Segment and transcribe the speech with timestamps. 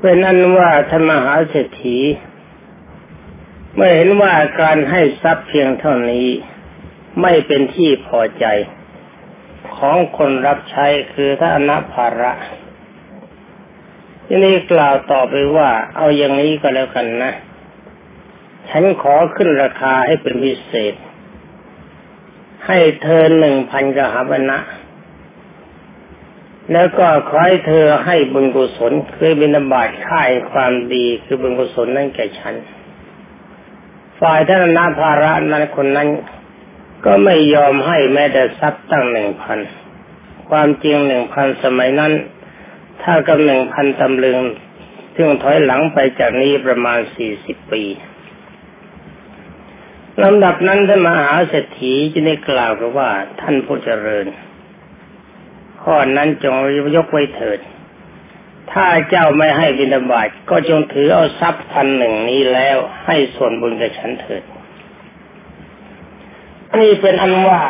[0.00, 1.98] เป็นนั้นว่าธรรมหาเศรษฐี
[3.74, 6.28] เมื่อเห็นว่าการให้ทรัพย์เพียงเท่านี้
[7.22, 8.46] ไม่เป็นที่พอใจ
[9.76, 12.32] ของคนรับใช้คือท่านภาระ
[14.26, 17.32] ที่นี้กล่าวต่อไปว่า เอาอย่างนี้ก็แล้วกันนะ
[18.68, 20.94] ฉันขอขึ้นราคาให้เป็นพิเศษ
[22.66, 24.58] ให้เธอหนึ่งพันกหาบนะ
[26.72, 32.54] แล้วก็ขอให้เธอให้บุญกุศลคือบิณฑบาตค่ายความดีคือบุญกุศลนั่นแก่ฉัน
[34.20, 36.08] ฝ่ายท่านนาภาระนั้นคนนั้น
[37.04, 39.58] ก็ไม่ยอมให้แม้แต่ทรัพย์ตั้งหนึ่งพัน
[40.50, 42.12] ความจริงหนึ่งพันสมัยนั้น
[43.02, 44.38] ถ้ากับหนึ่งพันตำลึง
[45.16, 47.82] ซึ่งถอยหลังไปจากนี้ประมาณสี่สิบปี
[50.22, 54.26] ลำดับนั้นท่านมหาเศรษฐีจะได้กล่าวกับว่าท่านผู้เจริญ
[55.88, 56.54] ข้อนั้นจง
[56.96, 57.58] ยกไว้เถิด
[58.72, 64.42] ถ้าเจ้าไม่ให้บิณฑบาตก็จงถือเอาทรัพย์พันหนึ่งนี้แล้วให้ส่วนบุญกับฉันเถิด
[66.78, 67.60] นี่เป็นอันว่า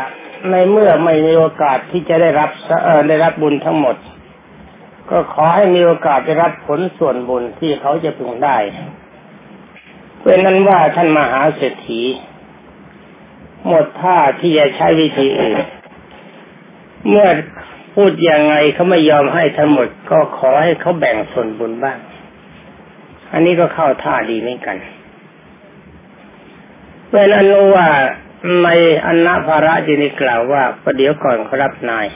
[0.51, 2.51] ในเมื่อไม่มีโอกาสที่จะได้รับ
[2.85, 3.97] เออได้รับบุญทั้งหมด
[5.11, 8.57] ก็ขอให้มีโอกาสได้รับผลส่วนบุญที่เขาจะพึงได้
[10.23, 12.03] เป็นนั้นว่าท่านมหาเศรษฐี
[13.67, 15.59] หมดท่าที่จะใช้วิธีอื่น
[17.09, 17.29] เมื่อ
[17.97, 21.99] พูดยังไงเขาไม่ยอมให้ทั้งหมด ก็ขอให้เขาแบ่งส่วนบุญบ้าง
[23.33, 24.77] อันนี้ก็เข้าท่าดีเหมือนกัน
[27.11, 27.89] เป็นอนุว่า
[28.63, 28.69] ใน
[29.07, 32.07] อนาภาระจีนิกล่าวว่าประเดี๋ยวก่อนครับนาย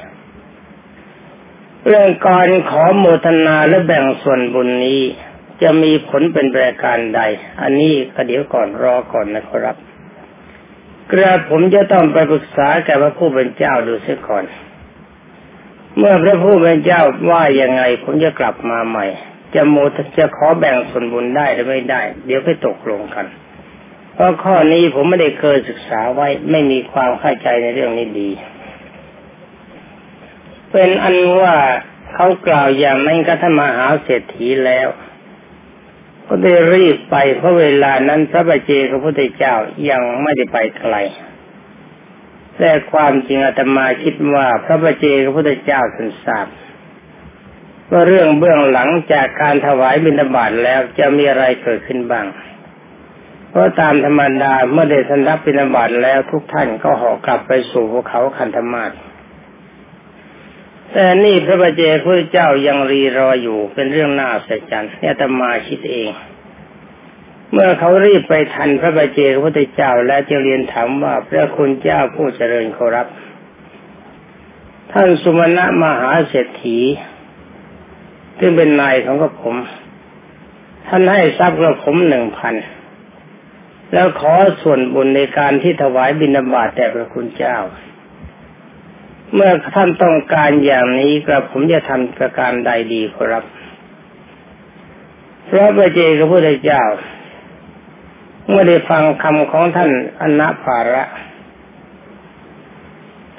[1.87, 5.01] เรื่องการขอโมทนาและแบ่งส่วนบุญนี้
[5.63, 7.21] จะมีผลเป็นประการใด
[7.63, 9.77] อันนี้ประเดี๋ยวก่อนรอก่อนนะครับ
[11.11, 14.45] กระผมจะต้องไปปรึกษาแก่พระผู้เป็นเจ้าดูเสียก่อน
[16.01, 19.07] เมื่อพระผู้เป็นเจ้าว่ายังไงผมจะกลับมาใหม่
[19.55, 19.77] จะโม
[20.19, 23.27] จะขอแบ่งส่วนบุญได้หรือไม่ได้ เดี๋ยวไปตกลงกัน
[24.15, 28.31] เพราะข้อนี้ผมไม่ได้เคยศึกษาไว้ไม่มีความเข้าใจในเรื่องนี้ดี
[30.71, 31.57] เป็นอันว่า
[32.15, 34.89] เขากล่าวอย่างนั้นก็ท่านมหาเศรษฐีแล้ว
[36.27, 39.55] ก็ได้รีบไปเพราะเวลานั้นพระบาเจพระพุทธเจ้า
[39.91, 40.95] ยังไม่ได้ไปไกล
[42.59, 46.47] แต่ความจริงอาตมาคิดว่าพระประเจกพระพุทธเจ้าทรงทราบ
[47.91, 52.27] ว่าเรื่องเบื้องหลังจากการถวายบิณฑบาตแล้วจะมีอะไรเกิดขึ้นบ้าง
[53.51, 58.93] เพราะตามธรรมดาเมื่อได้สันรับบิณฑบาตแล้วทุกท่านก็ห่อกลับไปสู่ภูเขาคันธมาศ
[60.93, 66.11] แต่นี่พระประเจกพระเจ้ายังรีรออยู่เป็นเรื่องน่าสัจจรรย์เนี่ยตมาคิดเอง
[67.53, 73.07] เมื่อเขารีบไปทันพระบาเจพระพุทธเจ้าและจะเรียนถามว่าพระคุณเจ้าผู้เจริญเขอรับ
[74.93, 76.79] ท่านสุมาณะมหาเศรษฐี
[78.39, 79.57] ซึ่งเป็นนายของกระผม
[80.87, 82.55] ท่านให้ทรัพย์กระผมหนึ่งพัน
[83.93, 84.33] แล้วขอ
[84.63, 87.57] ส่วนบุญในการที่ถวายบิณฑบาตแต่พระคุณเจ้า
[89.35, 93.45] เมื่อท่านต้องการอย่างนี้กระผมจะทำประการใดดีครับ
[95.49, 96.83] พระบาเจพระพุทธเจ้า
[98.49, 99.91] เมื่อได้ฟังคำของท่าน
[100.21, 101.05] อนาภาระ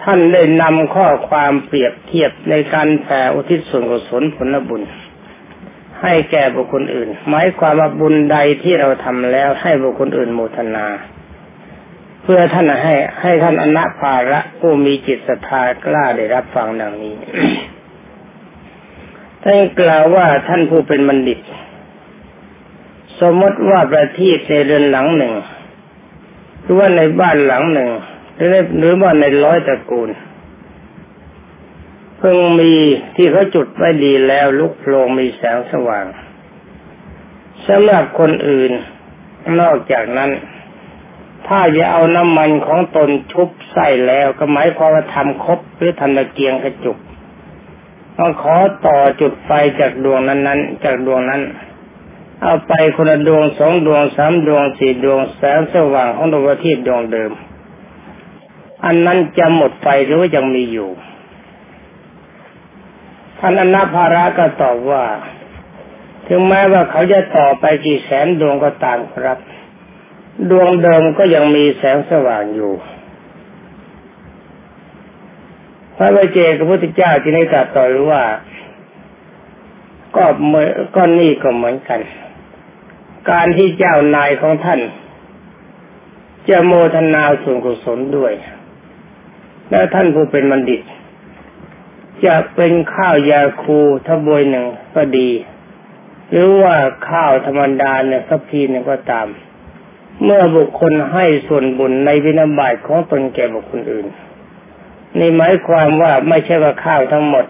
[0.04, 4.82] ท่านได้นำข้อความเปรียบเทียบในการแผ่อุทิศส่วนกุศลผลบุญ
[6.02, 10.88] ให้แก่บุคคลอื่น หมายความว่าบุญใดที่เราทำแล้วให้บุคคลอื่นโมทนา
[12.24, 17.16] เพื่อท่านให้ให้ท่านอนาภาระผู้มีจิตศรัทธากล้าได้รับฟังดังนี้
[19.44, 21.40] ท่านกล่าวว่าท่านผู้เป็นบัณฑิต
[23.22, 25.34] สมมติว่าประทีปในเรือนหลังหนึ่ง
[26.62, 27.90] หรือว่าในบ้านหลังหนึ่ง
[28.36, 30.10] หรือหรือว่าในร้อยตระกูล
[32.18, 32.74] เพิ่งมี
[33.16, 36.06] ที่เขาจุดไว้ดีแล้วลุกโผล่มีแสงสว่าง
[37.68, 38.72] สำหรับคนอื่น
[39.60, 40.32] นอกจากนั้น
[41.48, 46.98] ถ้าจะเอาน้ำมันของตนชุบใส่แล้วก็หมายความว่าทำครบหรือทำตะเกียงกระจุก
[48.18, 48.56] ต้องขอ
[48.86, 51.42] ต่อจุดไฟจากดวงนั้นๆ จากดวงนั้น
[52.42, 57.32] เอาไปคนละดวงสองดวงสามดวงสี่ดวงแสงสว่างของดวงอาทิตย์ดวงเดิม
[58.86, 60.90] อันนั้นจะหมดไฟหรือว่ายังมีอยู่
[63.40, 65.04] ท่านอนาภาระก็ตอบว่า
[66.28, 69.38] ถึงแม้ว่าเขาจะต่อไปกี่แสนดวงก็ตามครับ
[70.52, 72.74] ดวงเดิมก็ยังมีแสงสว่างอยู่
[75.98, 78.24] พระวเจกพระพุทธเจ้าจึงได้ตรัสต่อว่า
[80.16, 80.66] ก็เมื่อ
[80.96, 82.00] ก็นี่ก็เหมือนกัน
[83.30, 84.82] การที่เจ้านายของท่าน
[86.50, 88.34] จะโมทนาส่วนกุศลด้วย
[89.70, 90.82] แล้วท่านผู้เป็นบัณฑิต
[92.26, 94.66] จะเป็นข้าวยาคูทบวยหนึ่ง
[94.96, 95.30] ก็ดี
[96.30, 96.76] หรือว่า
[97.10, 99.28] ข้าวธรรมดาเนี่ยสักพีหนึ่งก็ตาม
[100.24, 104.08] เมื่อบุคคลให้ส่วนบุญในวินาบาตของตนแก่บุคคลอื่น
[105.20, 107.46] นี่หมายความว่าไม่ใช่ว่าข้าวทั้งหมด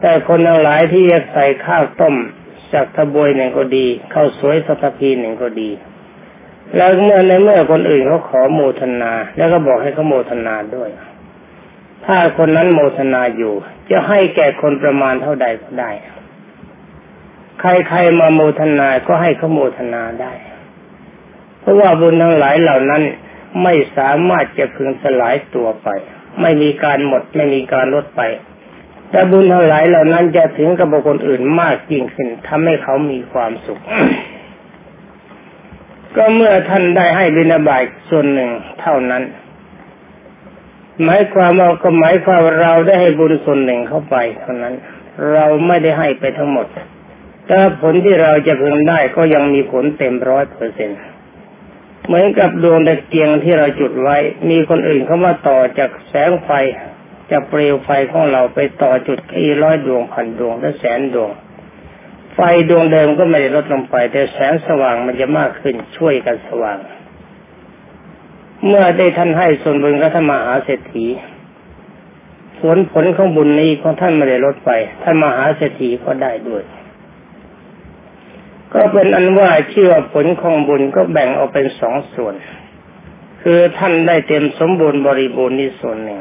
[0.00, 2.14] แต่คนทั้งหลายที่อยากใส่ข้าวต้ม
[2.74, 5.70] จากทบวยหนึ่งก็ดี เข้าสวยสักพีหนึ่งก็ดี
[6.76, 10.90] แล้วเมื่อในเมื่อคนอื่นเขาขอโมทนา แล้วก็บอกให้เขาโมทนาด้วย
[12.04, 13.54] ถ้าคนนั้นโมทนาอยู่
[13.90, 15.90] จะให้แก่คนประมาณเท่าใดก็ได้
[17.60, 20.32] ใครๆมาโมทนาก็ให้เขาโมทนาได้
[21.60, 23.02] เพราะว่าบุญทั้งหลายเหล่านั้น
[23.62, 25.88] ไม่สามารถจะพึงสลายตัวไป
[26.40, 28.22] ไม่มีการหมดไม่มีการลดไป
[29.10, 33.80] แต่บุญทั้งหลายเหล่านั้นจะถึงกับบุคคลอื่นมากยิ่งขึ้นทำให้เขามีความสุข
[36.16, 38.50] ก็เมื่อท่านได้ให้บินาบายส่วนหนึ่ง
[38.80, 39.22] เท่านั้น
[41.04, 44.74] หมายความว่าก็หมายความเราได้ให้บุญส่วนหนึ่งเข้าไปเท่านั้น
[45.32, 46.66] เราไม่ได้ให้ไปทั้งหมด
[47.46, 51.00] แต่ผลที่เราจะพึงได้ก็ยังมีผลเต็มร้อยเปอร์เซ็นต์
[52.06, 54.16] เหมือนกับดวงตะเกียงที่เราจุดไว้
[54.50, 56.50] มีคนอื่นเข้ามาต่อจากแสงไฟ
[57.30, 61.30] จากเปลวไฟของเราไปต่อจุดอีร้อยดวงพันดวงและแสนดวง
[62.34, 62.40] ไฟ
[62.70, 66.78] ดวงเดิมก็ไม่ได้ลดลงไป แต่แสงสว่างมันจะมากขึ้นช่วยกันสว่าง
[68.66, 71.06] เมื่อได้ท่านให้ส่วนบุญกับท่านมหาเศรษฐี
[72.60, 74.70] ผลผลของบุญนี้ของท่านไม่ได้ลดไป
[75.02, 76.64] ท่านมหาเศรษฐีก็ได้ด้วย
[78.72, 82.34] ก็เป็นอันว่าเชื่อผลของบุญก็แบ่งออกเป็นสองส่วน
[83.42, 86.18] คือท่านได้เต็มสมบูรณ์บริบูรณ์นี่ส่วนหนึ่ง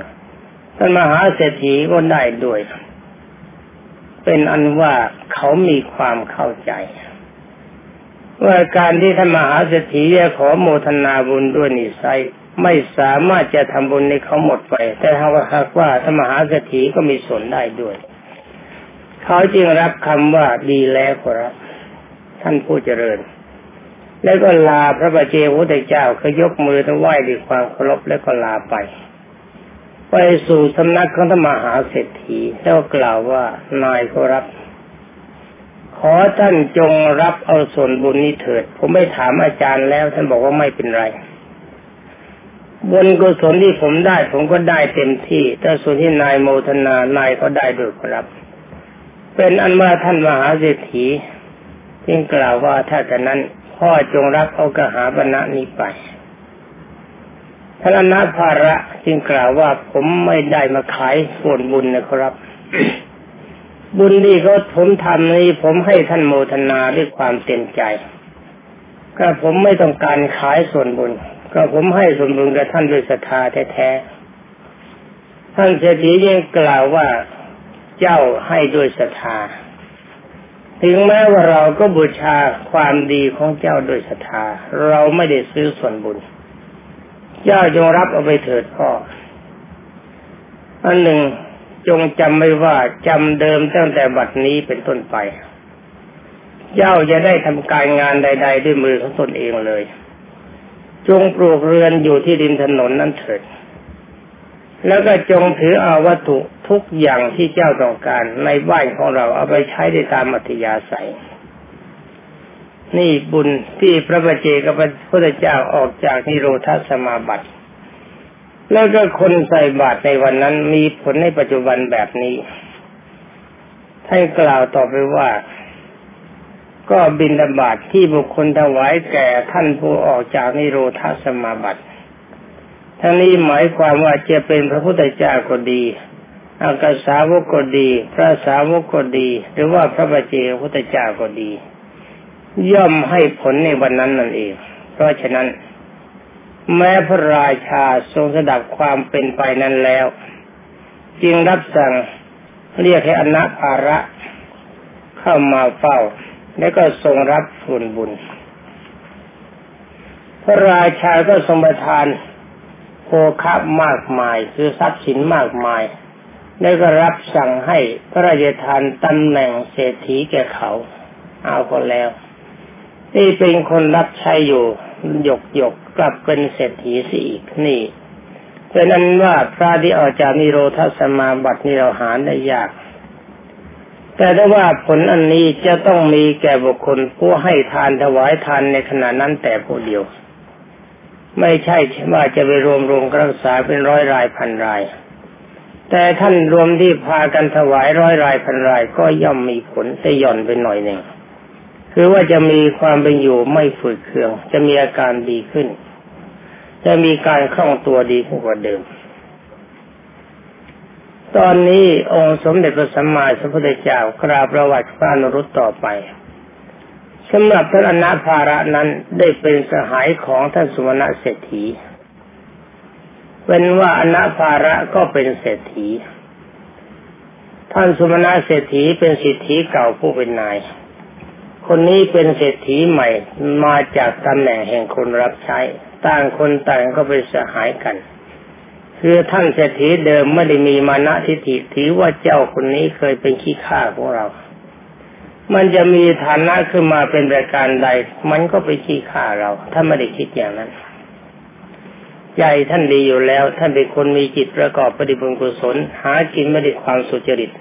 [0.78, 2.60] ท่านมหาเศรษฐีก็ได้ด้วย
[4.24, 4.94] เป็นอันว่า
[5.34, 6.72] เขามีความเข้าใจ
[8.46, 12.22] ว่าการที่ท่านมหาเศรษฐีจะขอโมทนาบุญด้วยนิสัย
[12.64, 17.96] ไม่สามารถจะทำบุญในเขาหมดไป แต่ถ้าว่าหากว่าท่านมหาเศรษฐีก็มีส่วนได้ด้วย
[19.24, 21.54] เขาจึงรับคำว่าดีแล้วครับ
[22.42, 23.20] ท่านผู้เจริญ
[24.24, 28.76] แล้วก็ลาพระบาเจวุฒิเจ้าก็ยกมือถวายด้วยความเคารพแล้วก็ลาไป
[30.12, 30.16] ไป
[30.48, 33.44] สู่สำนักของธรรมหาเศรษฐีแล้วกล่าวว่า
[33.84, 34.46] นายเขารับ
[35.98, 36.92] ขอท่านจง
[37.22, 41.04] รับเอาส่วนบุญนี้เถิด ผมไม่ถามอาจารย์แล้ว ท่านบอกว่าไม่เป็นไร
[42.92, 48.26] บุญกุศลที่ผมได้ ผมก็ได้เต็มที่ แต่ส่วนที่นายโมทนานายเขาได้ด้วยครับ
[49.36, 51.06] เป็นอันว่าท่านมหาเศรษฐี
[52.08, 53.40] จึงกล่าวว่าถ้าแต่นั้น
[53.78, 55.84] พ่อจงรับเอากระหาบรรณะนี้ไป
[57.88, 62.34] ท่านาภาระจึงกล่าวว่าผมไม่ได้มาขายส่วนบุญนะครับ
[64.00, 67.82] บุญที่เขาผมทำนี้ผมให้ท่านโมทนาด้วยความเต็มใจ
[69.18, 71.12] ก็ผมไม่ต้องการขายส่วนบุญ
[71.54, 73.42] ก็ผมให้ส่วนบุญกับท่านด้วยศรัทธา
[73.74, 77.08] แท้ๆท่านเศรษฐียังกล่าวว่า
[78.00, 79.38] เจ้าให้ด้วยศรัทธา
[80.84, 82.38] ถึงแม้ว่าเราก็บูชา
[82.72, 84.44] ความดีของเจ้าโดยศรัทธา
[84.88, 86.18] เราไม่ได้ซื้อส่วนบุญ
[87.46, 88.90] เจ้าจงรับเอาไปเถิดพ่อ
[90.86, 91.20] อันหนึ่ง
[91.88, 92.76] จงจำไว้ว่า
[93.08, 95.16] จำเดิมตั้งแต่บัดนี้เป็นต้นไป
[96.76, 99.84] เจ้าจะได้ทำการงานใด ๆ ด้วยมือของตนเองเลย
[101.08, 103.42] จงปลูกเรือนอยู่ที่ริมถนนนั้นเถิด
[104.88, 106.38] แล้วก็จงถือเอาวัตถุ
[106.70, 111.08] ทุกอย่างที่เจ้าต้องการในบ้านของเราเอาไปใช้ได้ตามอัธยาศัย
[112.98, 113.48] นี่บุญ
[113.80, 117.46] ที่พระบาเจกับพระพุทธเจ้าออกจากนิโรธาสมาบัติ
[118.72, 122.36] แล้วก็คนใส่บาตรในวันนั้นมีผลในปัจจุบันแบบนี้
[124.08, 125.30] ท่านกล่าวต่อไปว่า
[126.92, 131.82] ก็บินบาตที่บุคคลถวายแก่ท่านผู้ออกจากนิโรธาสมาบัติ
[133.02, 135.84] ทั้งนี้หมายความว่าจะเป็นพระพุทธเจ้าก็ดี
[136.64, 141.52] อากาสาวกก็ดี พระสาวกก็ดี หรือว่าพระบัจเจกพุทธเจ้าก็ดี
[142.74, 144.54] ย่อมให้ผลในวันนั้นนั่นเอง
[144.94, 145.48] เพราะฉะนั้น
[146.76, 150.06] แม้พระราชาทรงสดับความเป็นไปนั้นแล้ว
[151.24, 151.94] จึงรับสั่ง
[152.82, 153.98] เรียกให้อนาภาระ
[155.20, 156.00] เข้ามาเฝ้า
[156.60, 158.12] แล้วก็ทรงรับส่วนบุญ
[160.44, 162.06] พระราชาก็ทรงประทาน
[163.06, 163.10] โภ
[163.44, 165.84] คะมากมาย คือทรัพย์สินมากมาย
[166.62, 167.80] แล้ก็รับสั่งให้
[168.12, 170.72] พระราชทานตำแหน่งเศรษฐีแก่เขา
[171.46, 172.10] เอาคนแล้ว
[173.18, 174.66] นี่เป็นคนรับใช้อยู่
[175.24, 177.82] หยกหยกกลับเป็นเศรษฐีสิอีกนี่
[178.70, 182.70] เพราะนั้นว่าพระที่ออกจากนิโรธสมาบัตินี่เราหาได้ยาก
[184.18, 190.04] แต่ถ้าว่าผลอันนี้จะต้องมีแก่บุคคลผู้ให้ทานถวายทานในขณะนั้นแต่ผู้เดียว
[191.40, 191.78] ไม่ใช่
[192.14, 194.82] ว่าจะไปรวมรวมรักษาเป็นร้อยรายพันราย
[195.90, 201.00] แต่ท่านรวมที่พากันถวายร้อยรายพันรายก็ย่อมมีผลแต่ย่อนไปหน่อยหนึ่ง
[201.98, 205.68] คือว่าจะมีความเป็นอยู่ไม่ฝืดเคือง จะมีอาการดีขึ้น
[206.86, 208.82] จะมีการคล่องตัวดีขึ้นกว่าเดิม
[211.38, 215.88] ตอนนี้องค์สมเด็จพระสัมมาสัมพุทธเจ้ากราบประวัติพระนรุตต่อไป
[217.32, 218.88] สำหรับท่านอนาภาระนั้น
[219.20, 221.64] ได้เป็นสหายของท่านสุวรรณเศรษฐี
[223.46, 225.88] เป็นว่าอนาภาระก็เป็นเศรษฐี
[227.74, 230.58] ท่านสุวรรณเศรษฐีเป็นสิทธิเก่าผู้เป็นนาย
[231.68, 233.08] คนนี้เป็นเศรษฐีใหม่
[233.64, 235.60] มาจากตำแหน่งแห่งคนรับใช้
[236.06, 237.96] ต่างคนต่างก็เป็นสหายกัน
[239.00, 244.26] คือท่านเศรษฐีเดิมไม่ได้มีมานะทิฏฐิถือว่าเจ้าคนนี้เคยเป็นขี้ข้าของเรา
[245.54, 247.88] มันจะมีฐานะขึ้นมาเป็นรายการใด
[248.32, 250.70] มันก็ไปขี้ข่าเรา ถ้าไม่ได้คิดอย่างนั้น
[252.38, 257.52] ใจท่านดีอยู่แล้ว ท่านเป็นคนมีจิตประกอบปฏิบุญกุศล หากินไม่ได้ความสุจริต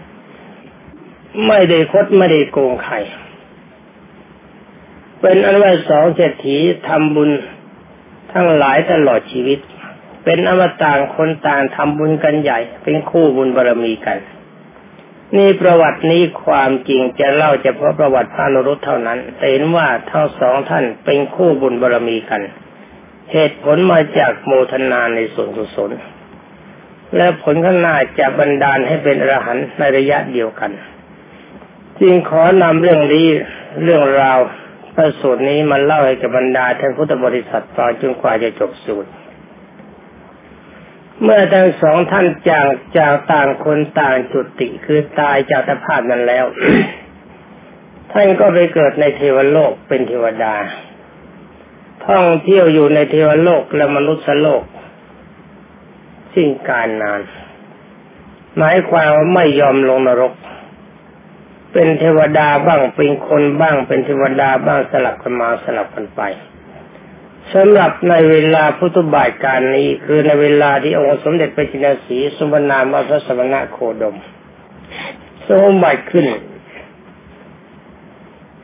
[1.46, 2.96] ไม่ได้คดไม่ได้โกงใคร
[5.26, 6.56] เป็นอันว่าสองเศรษฐี
[6.88, 7.30] ทำบุญ
[8.32, 9.58] ทั้งหลายตลอดชีวิต
[10.24, 14.18] เป็นอมตะคนต่างทำบุญกันใหญ่ เป็นคู่บุญบารมีกัน
[15.36, 22.42] นี่ประวัตินี้ความจริงจะเล่าเฉพาะประวัติพระนรุตเท่านั้นแต่เห็นว่าทั้งสองท่านเป็นคู่บุญบารรมีกัน
[23.32, 25.90] เหตุผลมาจากโมทนาในส่วนกุศล
[27.16, 30.70] และผลข้างหน้าจะบันดาลให้เป็นอรหันต์ในระยะเดียวกัน
[32.00, 33.26] จึงขอนำเรื่องนี้
[33.82, 34.40] เรื่องราว
[34.94, 39.10] พระสูตรนี้มาเล่าให้กับบรรดาท่านพุทธบริษัทฟังจนกว่าจะจบสูตร
[41.22, 46.44] เมื่อทั้งสองท่านจากจากต่างคนต่างจุติคือตายจากสภาพนั้นแล้ว
[48.12, 50.54] ท่านก็ไปเกิดในเทวโลกเป็นเทวดา
[52.06, 54.62] ท่องเที่ยวอยู่ในเทวโลกและมนุษย์โลก
[56.34, 57.20] สิ้นการนาน
[58.58, 60.32] หมายความว่าไม่ยอมลงนรก
[61.74, 66.22] เป็นเทวดาบ้างเป็นคนบ้างเป็นเทวดาบ้างสลับกันมาสลับกันไป
[67.52, 74.16] สำหรับในเวลาพุทธบ่าทการนี้ คือในเวลาที่องค์สมเด็จพระจินสีสมนามพระสมณะโคดม
[75.48, 76.26] สมบัติขึ้น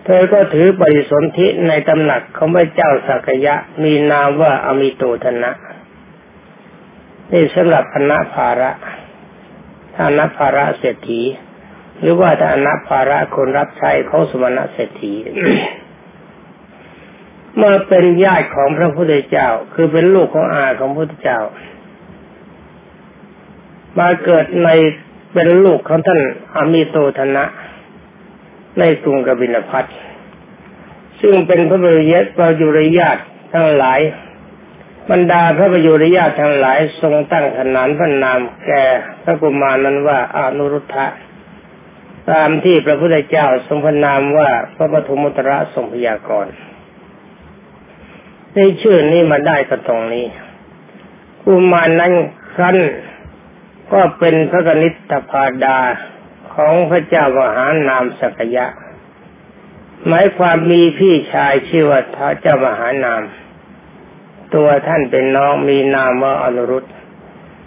[0.04, 5.50] เธอก็ถือปฏิสนธิในตำหนักของพระเจ้าสักยะ มีนามว่าอมิโตธนะ
[7.32, 8.70] นี่สำหรับอนัภาระ
[9.94, 11.22] ถ้านภาระเศรษฐี
[12.00, 15.12] หรือว่าถ้าอนัภาระคนรับใช้เขาสมณะเศรษฐี
[17.62, 21.40] มาเป็นญาติของพระพุทธเจ้า คือเป็นลูกของอาของพระพุทธเจ้า
[23.98, 24.68] มาเกิดใน
[25.34, 26.20] เป็นลูกของท่าน
[26.54, 27.44] อามิโตธนะ
[28.78, 29.84] ในกรุงกบิลพัท
[31.20, 34.00] ซึ่งเป็นพระบริยประยุรญาติทั้งหลาย
[35.10, 38.82] บรรดาพระประยุรญาติทั้งหลาย ทรงตั้งขนานพระนามแก่
[39.22, 41.06] พระกุมารนั้นว่าอานุรุทธะ
[42.32, 46.54] ตามที่พระพุทธเจ้าทรงพนามว่าพระปฐมุตระทรงพยากรณ์
[48.54, 50.26] ในชื่อนี้มาได้ก็ตรงนี้
[51.42, 52.12] กุมารนั้น
[52.54, 52.78] ครั้น
[53.92, 55.78] ก็เป็นพระกนิษฐพาดา
[56.54, 58.66] ของพระเจ้ามหานามสักยะ
[60.06, 63.22] หมายความมีพี่ชายชื่อว่าท้าเจ้ามหานาม
[64.54, 66.84] ตัวท่านเป็นน้องมีนามว่าอนุรุต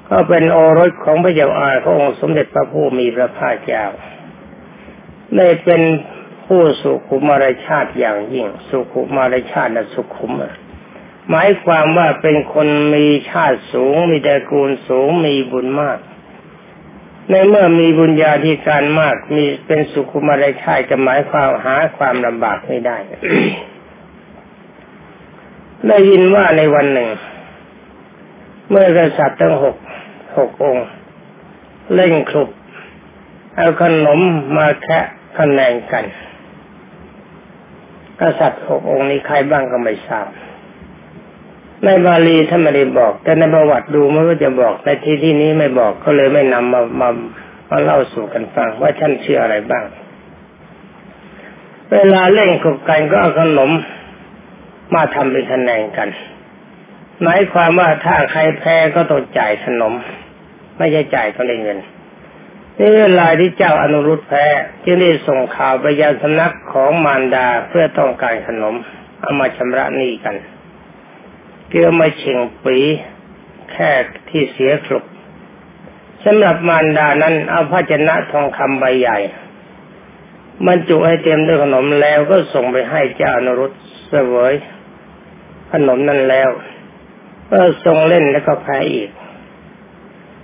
[0.09, 3.85] ก็เป็นโอรสของพระเจ้าอาขององค์สมเด็จพระผู้มีพระภาคเจ้า
[5.37, 5.81] ได้เป็น
[6.45, 10.31] ผู้สุขุมารชาติอย่างยิ่ง สุขุมารชาตินะสุขุม
[11.29, 15.99] หมายความว่าเป็นคนมีชาติสูง มีตระกูลสูงมีบุญมาก
[17.29, 22.97] ในเมื่อมีบุญญาธิการมากมีเป็นสุขุมารชาติจะหมายความหาความลำบากไม่ได้
[25.87, 27.09] ได้ยินว่าในวันหนึ่ง
[28.69, 29.75] เมื่อกษัตริย์ทั้งหก
[30.37, 30.87] หกองค์
[31.95, 32.49] เล่นคลุบ
[33.57, 34.19] เอาขนม
[34.57, 35.05] มาแคะ
[35.37, 36.05] คะแนนกัน
[38.19, 40.27] กษัตริย์หกองค์นี้ใครบ้างก็ไม่ทราบ
[41.83, 47.09] ในบาลีท่านไม่ได้บอก แต่ในประวัติดูไม่ว่าจะบอกในที่ที่นี้ไม่บอกก็เลยไม่นำมามา
[47.69, 49.85] มาเล่าสู่กันฟังว่าท่านเชื่ออะไรบ้าง
[51.93, 53.71] เวลาเล่นขบกันก็เอาขนม
[54.95, 56.09] มาทำเป็นคะแนนกัน
[57.21, 59.93] หมายความว่าถ้าใครแพ้ก็ต้องจ่ายขนม
[60.77, 61.79] ไม่ใช่จ่ายต้องได้เงิน
[62.77, 64.45] นี่เวลาที่เจ้าอนุรุตแพ้
[64.83, 68.75] จึงได้ส่งข่าวไปยังสำนักของมารดาเพื่อต้องการขนม
[69.21, 70.35] เอามาชำระหนี้กัน
[71.69, 72.77] เกลือมาเฉ่งปี
[73.71, 73.91] แค่
[74.29, 75.03] ที่เสียครุก
[76.23, 79.17] สำหรับมารดานั้นเอาภาชนะทองคำใบใหญ่
[80.67, 83.71] บรรจุให้เต็มด้วยขนมแล้วก็ส่งไปให้เจ้านรุษ
[84.09, 84.53] เสวย
[85.71, 86.49] ขนมนั้นแล้ว
[87.51, 89.09] ก็ส่งเล่นแล้วก็แพ้อีก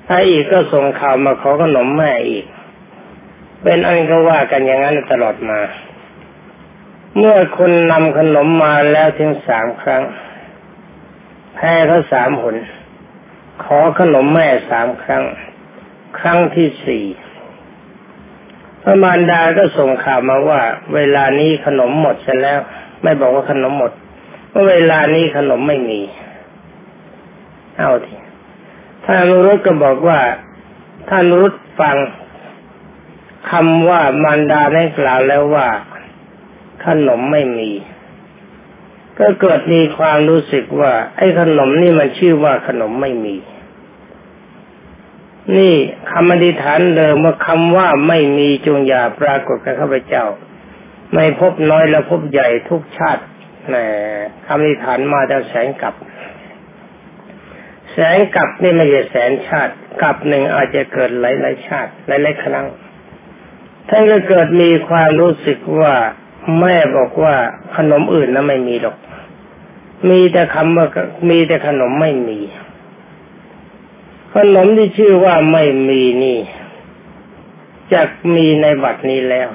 [0.09, 2.45] แพ้อีกก็ส่งข่าวมาขอขนมแม่อีก
[3.63, 5.59] เป็นอันก็ว่ากันอย่างนั้นตลอดมา
[7.17, 10.03] เมื่อคนนำขนมมาแล้วถึงสามครั้ง
[11.55, 12.55] แพ้เขาสามหน
[13.63, 15.23] ขอขนมแม่สามครั้ง
[16.19, 17.05] ครั้งที่สี่
[18.83, 20.61] พระมารดาก็ส่งข่าวมาว่า
[20.95, 22.59] เวลานี้ขนมหมดเสร็จแล้ว
[23.03, 23.91] ไม่บอกว่าขนมหมด
[24.53, 26.01] ว่าเวลานี้ขนมไม่มี
[27.77, 28.15] เอาที
[29.11, 30.19] ท่านรุษก็บอกว่า
[31.09, 31.97] ท่านรุษฟัง
[33.51, 35.67] คำว่ามารดาได้กล่าวแล้วว่า
[36.85, 37.71] ขนมไม่มี
[39.19, 43.35] ก็เกิดมีความรู้สึกว่า ไอ้ขนมนี่มันชื่อว่าขนมไม่มี
[45.57, 45.75] นี่
[46.11, 50.25] คำอธิษฐานเดิมว่าคำว่าไม่มีจงอย่าปรากฏกับข้าพเจ้า
[51.13, 53.23] ไม่พบน้อยและพบใหญ่ทุกชาติ
[53.67, 53.75] แหม
[54.45, 55.93] คำอธิษฐานมาจากแสงกับ
[57.99, 62.65] สงกับนี่ไม่ใช่แสนชาติกับหนึ่งอาจจะเกิดหลายๆชาติหลายๆครั้ง
[63.89, 65.95] ท่านก็เกิดมีความรู้สึกว่า
[66.59, 67.35] แม่บอกว่า
[67.77, 68.97] ขนมอื่นนั้นไม่มีหรอก
[70.09, 70.87] มีแต่คำว่า
[71.29, 72.39] มีแต่ขนมไม่มี
[74.35, 76.39] ขนมที่ชื่อว่าไม่มีนี่
[77.93, 78.01] จะ
[78.35, 79.49] มีในบัดนี้แล้ว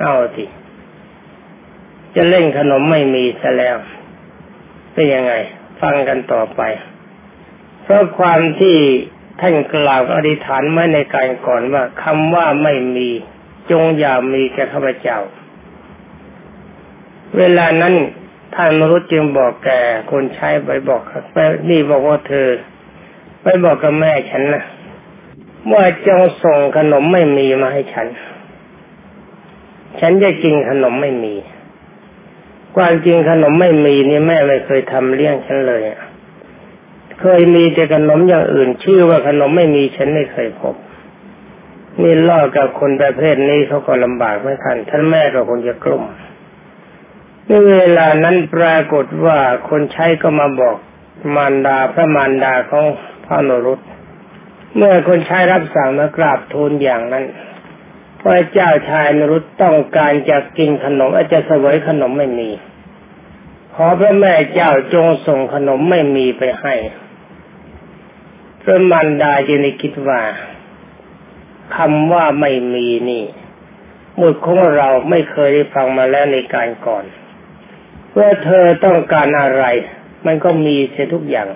[0.00, 0.46] เอาที
[2.16, 3.76] จะเล่นขนมไม่มีซะแล้ว
[4.92, 5.32] เป็นยังไง
[5.80, 6.62] ฟังกันต่อไป
[7.84, 8.76] เพราะความที่
[9.40, 13.08] ท่านกล่าวอธิษฐานไว้ในการก่อนว่าคำว่าไม่มี
[13.70, 15.18] จงอย่ามีแก่ข้าพเจ้า
[17.38, 17.94] เวลานั้น
[18.54, 19.70] ท่านมรุษจึงบอกแก
[20.10, 21.36] คนใช้ไปบอกไป
[21.70, 22.48] นี่บอกว่าเธอ
[23.42, 24.64] ไปบอกกับแม่ฉันนะ
[25.72, 28.06] ว่าจงส่งขนมไม่มีมาให้ฉัน
[30.00, 31.34] ฉันจะกินขนมไม่มี
[32.76, 36.00] ความจริงขนมไม่มีนี่แม่ไม่เคยทำเลี้ยงฉันเลยอะ
[37.26, 40.74] เคยมีแต่ขนมอย่างอื่น ชื่อว่าขนมไม่มีฉันไม่เคยพบ
[42.00, 46.04] นี่ล่อกับคนประเภทนี้เขาก็ลำบากไม่ทันท่านแม่ก็คงจะกลุ้ม
[47.46, 50.76] ในเวลานั้นปรากฏว่าคนใช้ก็มาบอก
[51.34, 52.84] มารดาพระมารดาของ
[53.24, 53.80] พระนรุต
[54.76, 57.24] เมื่อคนใช้รับสั่งมากราบทูลอย่างนั้น
[58.20, 62.50] พระเจ้าชายนรุตต้องการจะกินขนมอาจจะเสวยขนมไม่มี
[63.74, 66.74] ขอพระแม่เจ้าจงส่งขนมไม่มีไปให้
[68.64, 70.20] พระมารดาจึงได้คิดว่า
[71.76, 73.24] คำว่าไม่มีนี่
[74.20, 77.04] มุดของเราไม่เคยได้ฟังมาแล้วในการก่อน
[78.12, 79.64] เมื่อเธอต้องการอะไร
[80.26, 81.48] มันก็มีเสียทุกอย่าง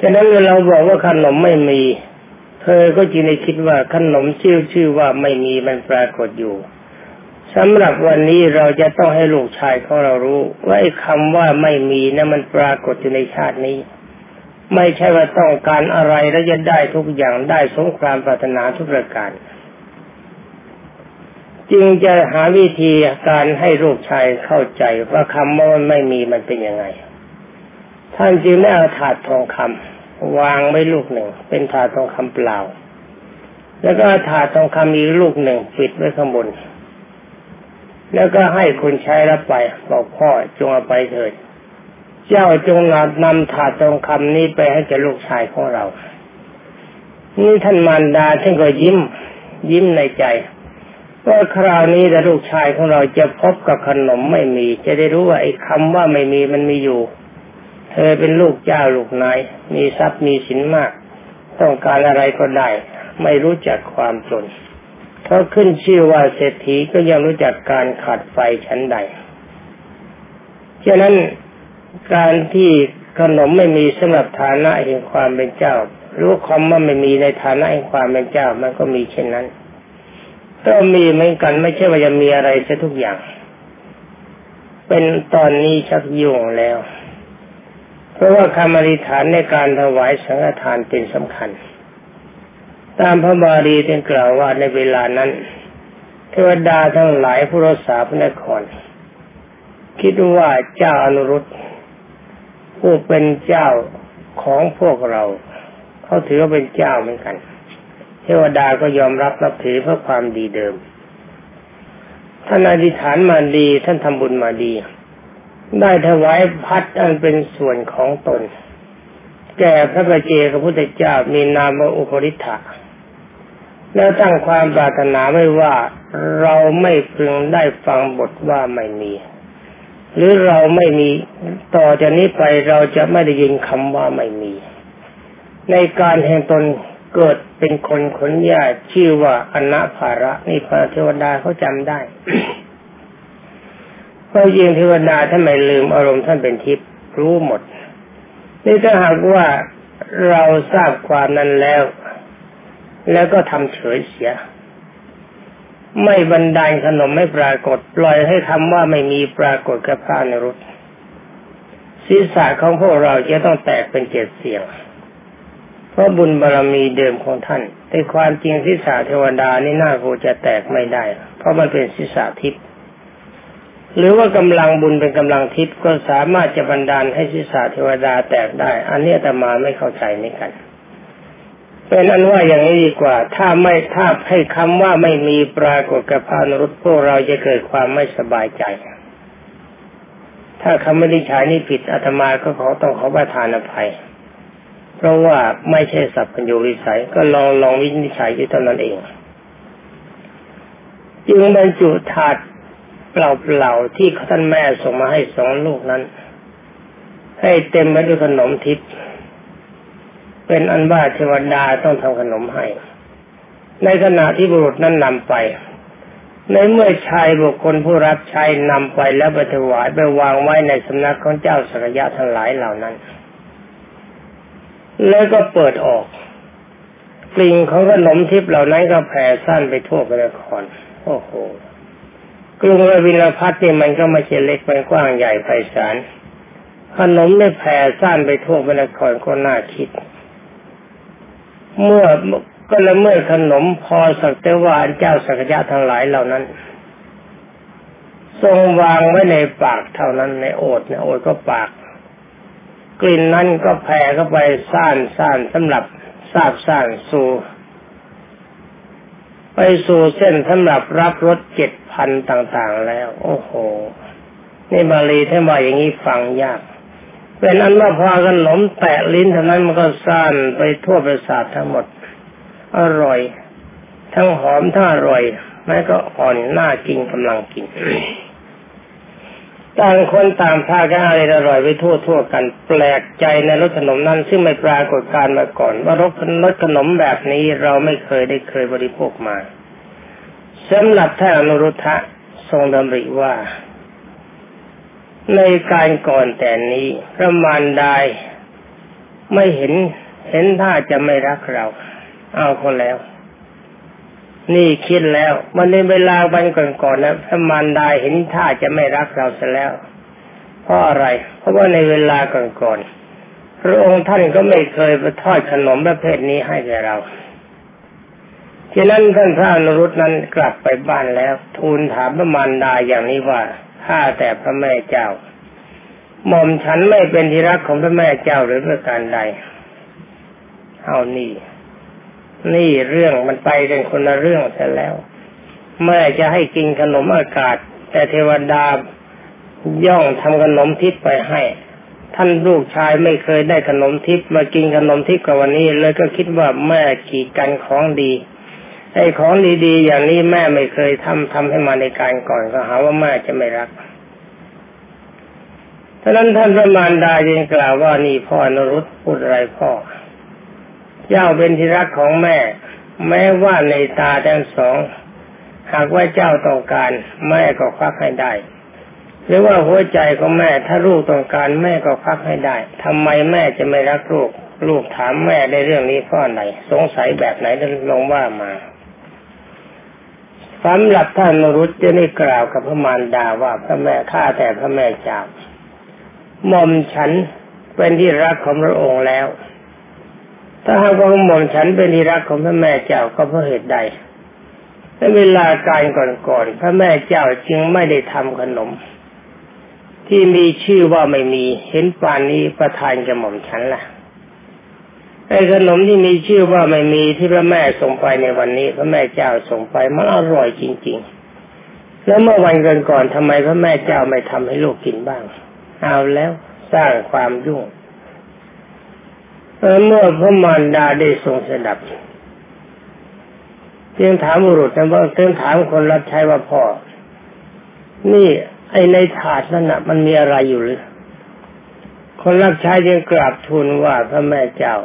[0.00, 1.82] ฉะนั้นเมื่อเราบอกว่าขนมไม่มี
[2.62, 6.56] เธอก็จึงได้คิดว่าขนมชื่อชื่อว่าไม่มีมันปรากฏอยู่
[7.54, 13.78] สำหรับวันนี้เราจะต้องให้ลูกชายของเรารู้ ว่าไอ้คำว่าไม่มีนะั้นมันปรากฏอยู่ในชาตินี้
[14.74, 19.30] ไม่ใช่ว่าต้องการอะไรแล้วจะได้ทุกอย่างได้สงครามปรารถนาทุกประการ
[21.72, 22.92] จึงจะหาวิธี
[23.28, 26.84] การให้ลูกชายเข้าใจว่าคำว่ามันไม่มีมันเป็นยังไง
[28.16, 32.58] ท่านจึงได้เอาถาดทองคำวางไว้ลูกหนึ่ง เป็นถาดทองคำเปล่า
[33.82, 36.46] แล้วก็ถาดทองคำอีกลูกหนึ่งปิดไว้ข้างบน
[38.14, 39.54] แล้วก็ให้คนใช้รับไป
[39.90, 41.32] บอกพ่อจงเอาไปเถิด
[42.28, 42.80] เจ้าจง
[43.24, 45.84] นำถาดทองคำนี้ไปให้แก่ลูกชายของเรา
[47.40, 48.98] นี่ท่านมารดาท่านก็ยิ้ม
[49.70, 50.24] ยิ้มในใจ
[51.26, 57.00] ว่าคราวนี้แต่ลูกชายของเราจะพบกับขนมไม่มี จะได้รู้ว่าไอ้คำว่าไม่มีมันมีอยู่
[57.92, 59.38] เธอเป็นลูกเจ้าลูกนาย
[59.74, 60.90] มีทรัพย์มีสินมาก
[61.60, 62.68] ต้องการอะไรก็ได้
[63.22, 64.44] ไม่รู้จักความจน
[65.24, 68.96] เพราะขึ้นชื่อว่าเศรษฐีก็ยังรู้จักการขาดไฟชั้นใด
[70.86, 71.14] ฉะนั้น
[72.14, 72.70] การที่
[73.18, 75.74] ขนมไม่มีสำหรับฐานะแห่งความเป็นเจ้า
[76.20, 79.46] รู้คำว่าไม่มีในฐานะแห่งความเป็นเจ้ามันก็มีเช่นนั้น
[80.66, 83.18] ก็มีเหมือนกันไม่ใช่ว่าจะมีอะไรซะทุกอย่าง
[84.88, 86.78] เป็นตอนนี้ชักยุ่งแล้ว
[88.14, 91.50] เพราะว่าคำอธิษฐานในการถวายสังฆทานเป็นสำคัญ
[93.00, 95.30] ตามพระบาลีที่กล่าวว่าในเวลานั้น
[96.30, 98.62] เทวดาทั้งหลายผู้รักษาพระนคร
[100.00, 101.44] คิดว่าเจ้าอนุรุต
[102.80, 103.68] ผู้เป็นเจ้า
[104.42, 105.22] ของพวกเรา
[106.04, 107.36] เขาถือว่าเป็นเจ้าเหมือนกัน
[108.22, 110.74] เทวดาก็ยอมรับนับถือเพื่อความดีเดิม
[112.46, 114.72] ท่านอธิษฐานมาดีท่านทำบุญมาดี
[115.80, 118.40] ได้ถวายพัดอันเป็นส่วนของตน
[119.58, 122.56] แก่พระบาเจพระพุทธเจ้ามีนามว่าอุปริธะ
[123.94, 125.74] แล้วตั้งความปรารถนาไว้ว่า
[126.40, 129.12] เราไม่พึงได้ฟังบทว่าไม่มี
[130.16, 131.10] หรือเราไม่มี
[131.76, 134.52] ต่อจากนี้ไปเราจะไม่ได้ยินคำว่าไม่มี
[135.70, 136.62] ในการแห่งตน
[137.14, 142.00] เกิดเป็นคนขนญาชื่อว่าอนาภาระนี่พระเทวดาเขาจำได้
[144.28, 147.60] เพราะยิงเทวดาท่านไม่ลืมอารมณ์ท่านเป็นทิพย์รู้หมด
[148.66, 149.46] นี่ถ้าหากว่า
[150.28, 150.42] เรา
[150.72, 151.82] ทราบความนั้นแล้ว
[153.12, 154.30] แล้วก็ทำเฉยเสีย
[156.04, 160.56] ไม่บันดาขนมไม่ปรากฏ ปล่อยให้คำว่าไม่มีปรากฏกับพระนรุต
[162.06, 164.62] ศีรษะของพวกเราจะต้องแตกเป็นเจ็ดเสียง
[165.90, 171.04] เพราะบุญบารรมีเดิมของท่าน แต่ความจริงศีรษะเทวดานี่น่ากูจะแตกไม่ได้
[171.38, 172.62] เพราะมันเป็นศีรษะทิพย์
[173.96, 180.50] หรือว่ากำลังบุญเป็นกำลังทิพย์ก็สามารถจะบันดาลให้ศีรษะเทวดาแตกได้ อันนี้แต่มาไม่เข้าใจนี่กัน
[181.90, 188.62] เป็นอันว่าอย่างนี้ดีกว่า ถ้าไม่ถ้าให้คำว่าไม่มีปรากฏกับพานรุษพวกเราจะเกิดความไม่สบายใจ
[190.62, 193.88] ถ้าคำไม่ได้ใช้นี่ผิดอาตมาก็ขอต้องขอประทานอภัย
[194.96, 195.38] เพราะว่า
[195.70, 198.94] ไม่ใช่สัพพัญญูริสัยก็ลองลองวินิจฉัยอยู่เท่านั้นเอง
[201.28, 202.36] จึงบรรจุถาด
[203.12, 203.16] เป
[203.60, 206.02] ล่าๆที่ท่านแม่ส่งมาให้สองลูกนั้น
[207.42, 208.88] ให้เต็มไปด้วยขนมทิพย์
[210.50, 212.66] เป็นอันว่าเทวดาต้องทำขนมให้
[213.84, 215.34] ในขณะที่บุรุษนั้นนำไป
[216.52, 222.94] ในเมื่อชายบุคคลผู้รับใช้นำไปแล้วไปถวายไปวางไว้ในสำนักของเจ้าสักยะทั้งหลายเหล่านั้น
[225.08, 226.04] แล้วก็เปิดออก
[227.36, 230.62] กลิ่นของขนมทิพย์เหล่านั้นก็แผ่สั้นไปทั่วพระนคร
[231.04, 231.30] โอ้โห
[232.60, 235.96] กรุงรวิลพัทนี่มันก็ไม่ใช่เล็กมันกว้างใหญ่ไพศาล
[236.98, 239.88] ขนมได้แผ่ซ่านไปทั่วพระนครก็น่าคิด
[241.82, 242.06] เมื่อ
[242.70, 246.42] ก็ละเมื่อขนมพอสักแต่ว่าเจ้าสักยะทั้งหลายเหล่านั้น
[248.42, 251.70] ทรงวางไว้ในปากเท่านั้นในโอดในโอดก็ปาก
[253.00, 254.38] กลิ่นนั้นก็แผ่เข้าไป
[254.72, 255.84] ซ่านซ่านสำหรับ
[256.32, 257.28] ทราบซ่านสู่
[259.54, 263.50] ไปสู่เส้นสำหรับรับรถเจ็ดพันต่าง ๆ แล้ว โอ้โห
[264.70, 266.60] นี่บาลีท่านว่าอย่างนี้ฟังยาก
[267.40, 271.84] เป็นอันว่าพอขนมแตะลิ้นเท่านั้นมันก็ซ่านไปทั่วประสาททั้งหมด
[272.78, 273.20] อร่อย
[274.14, 275.22] ทั้งหอมทั้งอร่อย
[275.66, 277.64] แม้ก็อ่อนหน่ากินกำลังกิน
[279.80, 286.12] ต่างคนต่างพากันอะไรอร่อยไปทั่วทั่วกัน แปลกใจในรสขนมนั้นซึ่งไม่ปรากฏการมาก่อน ว่ารส
[286.44, 289.36] รสขนมแบบนี้เราไม่เคยได้เคยบริโภคมา
[290.70, 291.96] สำหรับท่านอนุรุทธะ
[292.50, 293.34] ทรงดำริว่า
[295.36, 295.40] ใน
[295.72, 297.94] การก่อนแต่นี้พระมารดา
[299.34, 299.72] ไม่เห็น
[300.30, 301.64] เห็นท่าจะไม่รักเรา
[302.36, 302.96] เอาคนแล้ว
[304.54, 309.72] นี่คิดแล้ว มันในเวลาวันก่อนๆนะพระมารดาเห็นท่าจะไม่รักเราซะแล้ว
[310.62, 311.06] เพราะอะไร
[311.38, 312.18] เพราะว่าในเวลา
[312.62, 316.96] ก่อนๆพระองค์ท่านก็ไม่เคยไปทอดขนมประเภทนี้ให้แก่เรา
[318.74, 323.42] ฉะนั้นท่านพระนรุตนั้นกลับไปบ้านแล้ว ทูลถามพระมารดาอย่างนี้ว่า
[323.86, 325.08] ข้าแต่พระแม่เจ้า
[326.26, 329.18] หม่อมฉันไม่เป็นที่รักของพระแม่เจ้าหรือประการใด
[330.84, 331.32] เอานี่
[332.54, 334.94] นี่เรื่องมันไปเป็นคนละเรื่องเสียแล้ว
[335.84, 337.56] แม่จะให้กินขนมอากาศ
[337.90, 338.64] แต่เทวดา
[339.86, 341.42] ย่องทำขนมทิพย์ไปให้
[342.14, 348.12] ท่านลูกชายไม่เคยได้ขนมทิพย์มากินขนมทิพย์กับวันนี้เลยก็คิดว่าแม่กีดกันของดี
[348.94, 353.68] ไอ้ของดีๆอย่างนี้แม่ไม่เคยทำทำให้มาในการก่อนก็หาว่าแม่จะไม่รัก
[356.02, 359.70] ท่านั้นท่านพระมารดาจึงกล่าวว่านี่พ่อนรุตพูดอะไรพ่อ
[361.08, 362.36] เจ้าเป็นที่รักของแม่
[363.08, 364.76] แม้ว่าในตาทั้งสอง
[365.72, 366.90] หากว่าเจ้าต้องการ
[367.28, 368.32] แม่ก็ควักให้ได้
[369.26, 374.30] หรือว่าหัวใจของแม่ถ้าลูกต้องการแม่ก็ควักให้ได้ทำไมแม่จะไม่รักลูก
[374.68, 377.46] ลูกถามแม่ในเรื่องนี้พราะไหน สงสัยแบบไหน
[377.90, 378.50] ลองว่ามา
[380.64, 385.20] สำหรับท่านรุษจะได้กล่าวกับพระมารดาว่าพระแม่ข้าแต่พระแม่เจ้า
[386.46, 387.10] หม่อมฉัน
[387.76, 389.26] เป็นที่รักของพระองค์แล้ว
[390.64, 393.78] ถ้าหากว่าหม่อมฉันเป็นที่รักของพระแม่เจ้าก็เพราะเหตุใด
[394.96, 398.70] ในเวลาการก่อนๆพระแม่เจ้าจึงไม่ได้ทำขนม
[400.08, 403.82] ที่มีชื่อว่าไม่มีเห็นป่านนี้ประทานกับหม่อมฉันละ่ะ
[405.30, 410.98] ไอ้ขนมที่มีชื่อว่าไม่มีที่พระแม่ส่งไปในวันนี้ พระแม่เจ้าส่งไปมันอร่อยจริง
[411.52, 415.22] ๆ แล้วเมื่อวันก่อนก่อนทำไมพระแม่เจ้าไม่ทำให้ลูกกินบ้าง
[415.82, 416.30] เอาแล้ว
[416.72, 417.64] สร้างความยุ่ง
[419.86, 421.78] เมื่อพระมารดาได้ทรงสดับ
[423.98, 426.62] จึงถามบุรุษนะว่าจึงถามคนรับใช้ว่าพ่อ
[428.12, 428.28] นี่
[428.72, 430.80] ไอ้ในถาดนั่นนะมันมีอะไรอยู่หรือ
[432.22, 434.76] คนรับใช้จึงกราบทูลว่าพระแม่เจ้า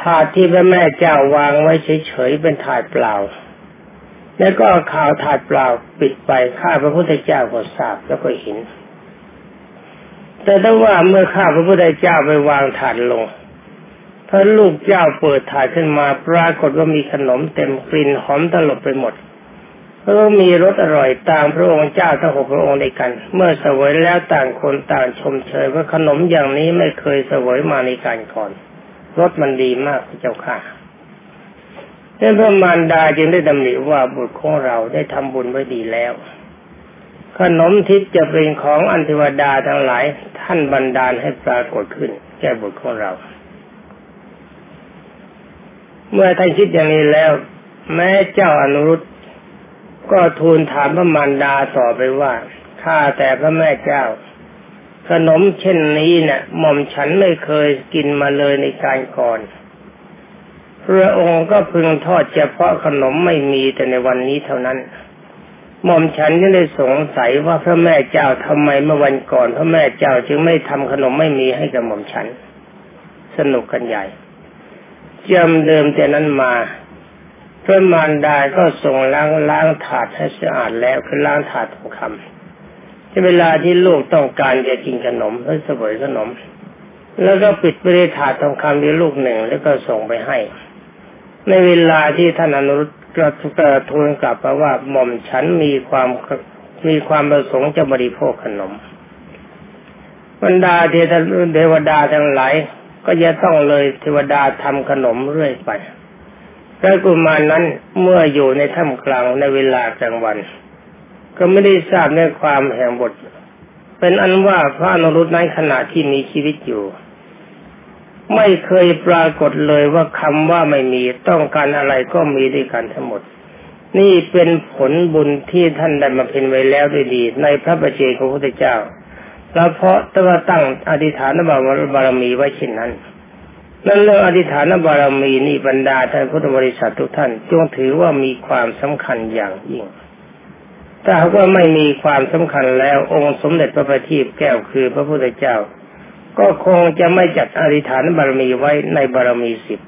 [0.00, 1.74] ถาดที่พระแม่เจ้าวางไว้
[2.06, 3.14] เฉยๆเป็นถาดเปล่า
[4.38, 5.66] แล้วก็ข่าวถาดเปล่า
[6.00, 8.58] ปิดไปข้าพระพุทธเจ้าก็ทราบแล้วก็เห็น
[10.44, 13.24] แต่ถ้าว่าเมื่อข้าพระพุทธเจ้าไปวางถาดลง
[14.28, 19.14] พระลูกเจ้าเปิดถาดขึ้นมาปรากฏว่ามีขนมเต็มกลิ่นหอมตลบไปหมด
[20.02, 28.50] แล้วมีรสอร่อยตามพระองค์เจ้าทั้งหกพระองค์ด้วยกัน เมื่อเสวยแล้วต่างคนต่างชมเชยว่าขนมอย่างนี้ไม่เคยเสวยมาในการก่อน
[29.18, 30.56] รสมันดีมากพระเจ้าค่ะ
[32.18, 36.12] เนื่อพระมารดาจึงได้ดำริว่าบุตรของเราได้ทำบุญไว้ดีแล้ว
[37.38, 40.04] ขนมทิพย์จะเป็นของอันเทวดาทั้งหลาย
[40.40, 43.12] ท่านบันดาลให้ปรากฏขึ้น แก่บุตรของเรา
[46.12, 47.30] เมื่อท่านคิดอย่างนี้แล้ว
[47.94, 49.00] แม้เจ้าอนุรุต
[50.12, 52.32] ก็ทูลถามพระมารดาต่อไปว่า
[52.82, 54.04] ข้าแต่พระแม่เจ้า
[55.08, 59.40] ขนมเช่นนี้เนะ่ะหม่อมฉันไม่เคยกินมาเลยในการก่อน
[60.84, 64.78] พระองค์ก็พึงทอดเฉพาะขนมไม่มีแต่ในวันนี้เท่านั้น
[65.84, 72.26] หม่อมฉันยังได้สงสัยว่าพระแม่เจ้าทำไมเมื่อวันก่อน พระแม่เจ้าจึงไม่ทำขนมไม่มีให้กับหม่อมฉัน
[73.36, 74.04] สนุกกันใหญ่
[75.30, 76.52] จำเดิมแต่นั้นมา
[77.64, 82.29] พระมารดาก็ส่งล้างล้างถาดให้สะอาดแล้วคือล้างถาดทองคำ
[83.24, 86.28] เวลาที่ลูกต้องการจะกินขนมเพื่อเสวยขนม
[87.24, 90.38] แล้วก็ปิดไปในถาดทองคำที่ลูกหนึ่งแล้วก็ส่งไปให้
[91.48, 93.26] ในเวลาที่ท่านอนุรุตก็
[93.90, 96.08] ทูลกลับมาว่าหม่อมฉันมีความ
[96.88, 98.72] มีความประสงค์จะบริโภคขนม
[100.44, 100.74] บรรดา
[101.54, 102.54] เทวดาทั้งหลาย
[103.06, 105.70] ก็จะต้องเลยเทวดาทำขนมเรื่อยไป
[106.80, 107.64] พระกุมารนั้น
[108.00, 110.36] เมื่ออยู่ในถ้ำกลางในเวลากลางวัน
[111.38, 113.12] ก็ไม่ได้ทราบในความแห่งบท
[113.98, 116.84] เป็นอันว่าพระนรุตนั้นขณะที่มีชีวิตอยู่
[118.34, 123.22] ไม่เคยปรากฏเลยว่าคำว่าไม่มีต้องการอะไรก็มีด้วยกันทั้งหมด
[123.98, 128.76] นี่เป็นผลบุญที่ท่านได้มาเป็นไว้แล้วด้วยดี ในพระประเจของพระพุทธเจ้า
[129.54, 131.32] แล้วเพราะตั้งตั้งอธิษฐาน
[131.94, 132.90] บารมีไว้เช่นนั้น
[133.86, 139.84] นั่นเรื่องอธิษฐานบารมีนี่บรรดาท่านพุทธบริษัททุกท่านจงถือว่ามีความสำคัญอย่างยิ่ง
[141.04, 145.56] ถ้าหากว่าไม่มีความสำคัญแล้วองค์สมเด็จพระบัณฑิตแก้วคือพระพุทธเจ้า
[146.38, 149.80] ก็คงจะไม่จัดอธิษฐานบารมีไว้ในบารมีสิบ